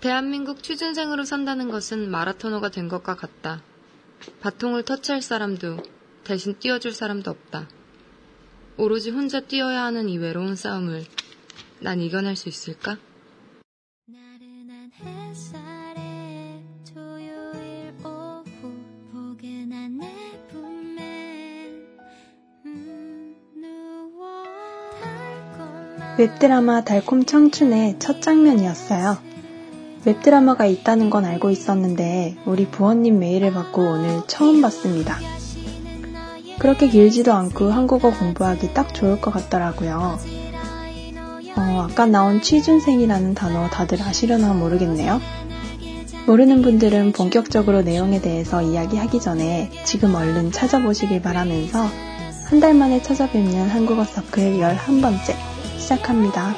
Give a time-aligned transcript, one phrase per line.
[0.00, 3.62] 대한민국 취준생으로 산다는 것은 마라토너가 된 것과 같다.
[4.40, 5.78] 바통을 터치할 사람도
[6.24, 7.68] 대신 뛰어줄 사람도 없다.
[8.76, 11.04] 오로지 혼자 뛰어야 하는 이 외로운 싸움을
[11.80, 12.98] 난 이겨낼 수 있을까?
[14.06, 18.44] 나른한 햇살에 토요일 오후
[19.12, 21.70] 포근한 내 품에
[22.66, 24.44] 음, 누워
[26.18, 29.25] 웹드라마 달콤 청춘의 첫 장면이었어요.
[30.06, 35.18] 웹드라마가 있다는 건 알고 있었는데 우리 부원님 메일을 받고 오늘 처음 봤습니다.
[36.58, 40.18] 그렇게 길지도 않고 한국어 공부하기 딱 좋을 것 같더라고요.
[41.56, 45.20] 어, 아까 나온 취준생이라는 단어 다들 아시려나 모르겠네요.
[46.26, 51.86] 모르는 분들은 본격적으로 내용에 대해서 이야기하기 전에 지금 얼른 찾아보시길 바라면서
[52.48, 55.34] 한 달 만에 찾아뵙는 한국어 서클 11번째
[55.78, 56.54] 시작합니다.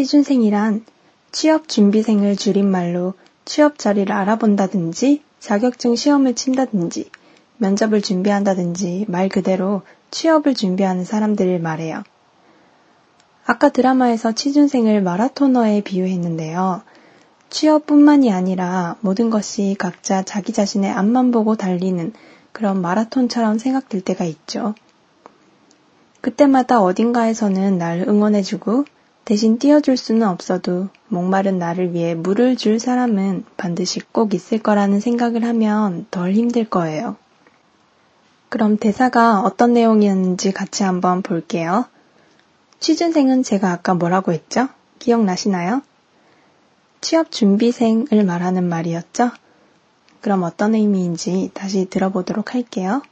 [0.00, 0.86] 취준생이란
[1.30, 3.12] 취업 준비생을 줄임말로
[3.44, 7.10] 취업 자리를 알아본다든지 자격증 시험을 친다든지
[7.58, 12.02] 면접을 준비한다든지 말 그대로 취업을 준비하는 사람들을 말해요.
[13.44, 16.80] 아까 드라마에서 취준생을 마라토너에 비유했는데요.
[17.50, 22.14] 취업뿐만이 아니라 모든 것이 각자 자기 자신의 앞만 보고 달리는
[22.52, 24.74] 그런 마라톤처럼 생각될 때가 있죠.
[26.22, 28.86] 그때마다 어딘가에서는 날 응원해주고
[29.24, 35.44] 대신 띄워줄 수는 없어도 목마른 나를 위해 물을 줄 사람은 반드시 꼭 있을 거라는 생각을
[35.44, 37.16] 하면 덜 힘들 거예요.
[38.48, 41.84] 그럼 대사가 어떤 내용이었는지 같이 한번 볼게요.
[42.80, 44.68] 취준생은 제가 아까 뭐라고 했죠?
[44.98, 45.82] 기억나시나요?
[47.00, 49.30] 취업 준비생을 말하는 말이었죠?
[50.20, 53.02] 그럼 어떤 의미인지 다시 들어보도록 할게요.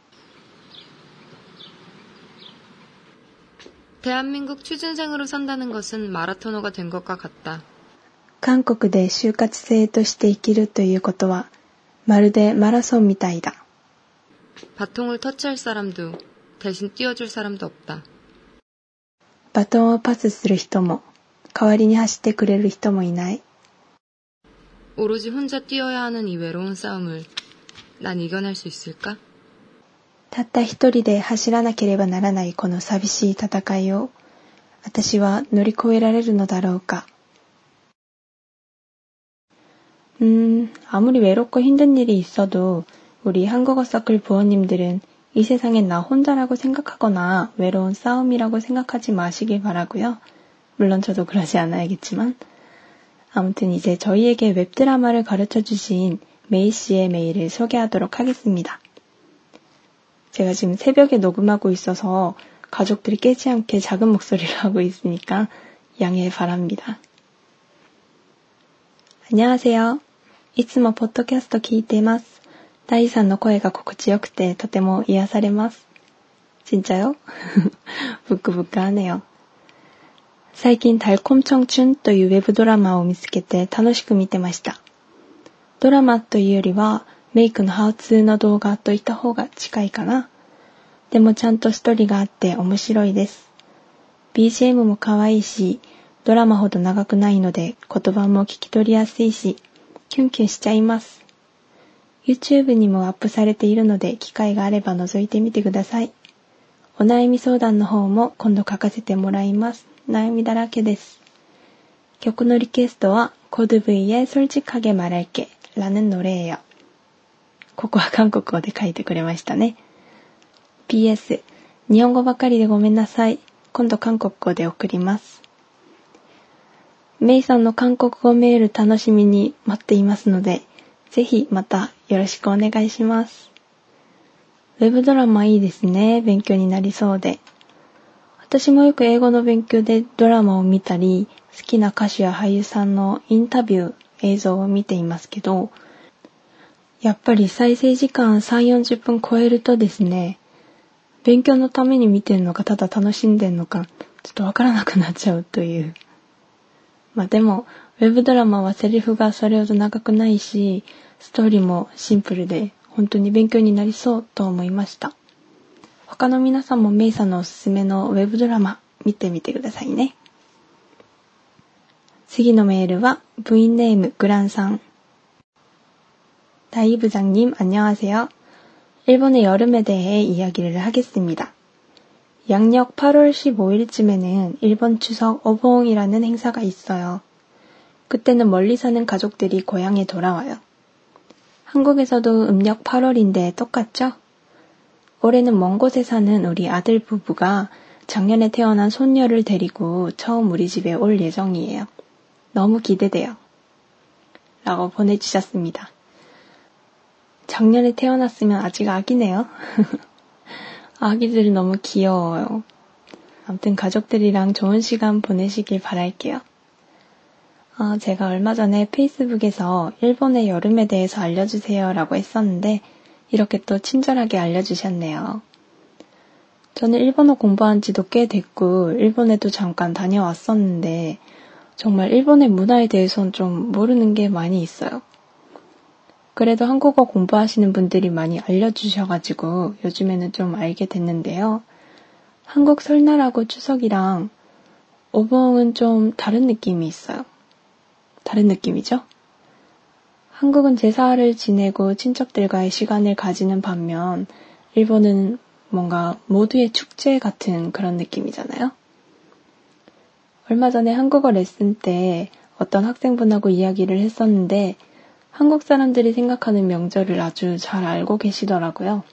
[4.01, 7.61] 대한민국 취준생으로 산다는 것은 마라토너가 된 것과 같다.
[8.41, 11.47] 韓国で就活生として生きるということは、
[12.05, 13.53] まるでマラソンみたいだ。
[14.75, 16.17] 바통을 터치할 사람도
[16.59, 18.03] 대신 띄워줄 사람도 없다.
[19.53, 21.01] バトンをパスする人も、
[21.53, 23.41] 代わりに走ってくれる人もいない。
[24.97, 27.23] 오로지 혼자 뛰어야 하는 이 외로운 싸움을
[27.99, 29.17] 난 이겨낼 수 있을까?
[30.29, 34.09] たった一人で走らなければならないこの寂しい戦いを、
[34.83, 37.05] 私は乗り越えられるのだろうか。
[40.21, 42.85] 음, 아무리 외롭고 힘든 일이 있어도
[43.23, 45.01] 우리 한국어 서클 부원님들은
[45.33, 50.17] 이 세상엔 나 혼자라고 생각하거나 외로운 싸움이라고 생각하지 마시길 바라고요.
[50.77, 52.35] 물론 저도 그러지 않아야겠지만.
[53.33, 58.79] 아무튼 이제 저희에게 웹드라마를 가르쳐 주신 메이 씨의 메일을 소개하도록 하겠습니다.
[60.31, 62.35] 제가 지금 새벽에 녹음하고 있어서
[62.71, 65.47] 가족들이 깨지 않게 작은 목소리로 하고 있으니까
[66.01, 66.97] 양해 바랍니다.
[69.31, 69.99] 안녕하세요.
[70.55, 72.41] いつもポッドキャスト聞いています。
[72.85, 75.87] 大さんの声が心地よくてとても癒されます。
[76.65, 77.15] 진짜요?
[78.27, 79.21] ブクブクあねよ。
[80.53, 84.79] 最近달콤청춘というウェブドラマを見つけて楽しく見てました。
[85.79, 90.29] ドラマというよりは メイクのハウツーの動画といった方が近いかな。
[91.11, 93.49] でもちゃんとストーリーがあって面白いです。
[94.33, 95.79] BGM も可愛いし、
[96.23, 99.57] ドラマほど長くないので言葉も聞き取りやすいし、
[100.09, 101.23] キュンキュンしちゃいます。
[102.25, 106.11] YouTube にもアップされているので機会があれば覗いてみてください。
[106.99, 109.87] お悩み相談の方も今度書かせてもらいます。
[110.09, 111.19] 悩みだらけです。
[112.19, 116.57] 曲のリクエストはコード V의 솔직하게 말할게 라는 노래예요.
[117.78, 119.76] ここは韓国語で書いてくれましたね。
[120.88, 121.42] PS、
[121.88, 123.38] 日本語ばかりでごめんなさい。
[123.72, 125.42] 今度韓国語で送ります。
[127.20, 130.62] メイさんの韓国語メール楽しみに待っていますので、
[131.10, 133.52] ぜひまたよろしくお願いします。
[134.80, 136.20] ウェブドラマいいですね。
[136.20, 137.38] 勉強になりそうで。
[138.40, 145.70] 私もよく英語の勉強でドラマを見たり、好きな歌手や俳優さんのインタビュー、映像を見ていますけど、
[147.00, 150.38] やっぱり再生時間3、40分超えるとですね、
[151.22, 153.86] 勉強のために見てるのか、ただ楽しんでるのか、
[154.22, 155.94] ちょっとわからなくなっちゃうという。
[157.14, 157.66] まあでも、
[158.00, 160.82] ウェブドラマはセリフがそれほど長くないし、
[161.20, 165.12] ストーリーもシンプルで、本当に勉強になりそうと思いました。
[166.06, 170.16] 他の皆さんもメイさんのおすすめのウェブドラマ見てみてくださいね。
[172.26, 174.80] 次のメールは部員ネームグランさん。
[176.70, 178.28] 다이 부장님 안녕하세요.
[179.06, 181.54] 일본의 여름에 대해 이야기를 하겠습니다.
[182.50, 187.22] 양력 8월 15일쯤에는 일본 추석 어봉이라는 행사가 있어요.
[188.08, 190.58] 그때는 멀리 사는 가족들이 고향에 돌아와요.
[191.64, 194.12] 한국에서도 음력 8월인데 똑같죠?
[195.22, 197.70] 올해는 먼 곳에 사는 우리 아들 부부가
[198.06, 201.86] 작년에 태어난 손녀를 데리고 처음 우리 집에 올 예정이에요.
[202.52, 203.36] 너무 기대돼요.
[204.64, 205.88] 라고 보내주셨습니다.
[207.48, 209.46] 작년에 태어났으면 아직 아기네요.
[211.00, 212.62] 아기들이 너무 귀여워요.
[213.46, 216.40] 아무튼 가족들이랑 좋은 시간 보내시길 바랄게요.
[217.78, 222.80] 아, 제가 얼마 전에 페이스북에서 일본의 여름에 대해서 알려주세요 라고 했었는데
[223.30, 225.40] 이렇게 또 친절하게 알려주셨네요.
[226.74, 231.18] 저는 일본어 공부한 지도 꽤 됐고 일본에도 잠깐 다녀왔었는데
[231.76, 235.00] 정말 일본의 문화에 대해서는 좀 모르는 게 많이 있어요.
[236.38, 241.64] 그래도 한국어 공부하시는 분들이 많이 알려주셔가지고 요즘에는 좀 알게 됐는데요.
[242.44, 244.30] 한국 설날하고 추석이랑
[245.10, 247.24] 오봉은 좀 다른 느낌이 있어요.
[248.22, 249.00] 다른 느낌이죠?
[250.30, 254.28] 한국은 제사를 지내고 친척들과의 시간을 가지는 반면
[254.76, 255.38] 일본은
[255.70, 258.70] 뭔가 모두의 축제 같은 그런 느낌이잖아요.
[260.48, 264.76] 얼마 전에 한국어 레슨 때 어떤 학생분하고 이야기를 했었는데
[265.38, 269.04] 한국 사람들이 생각하는 명절을 아주 잘 알고 계시더라고요.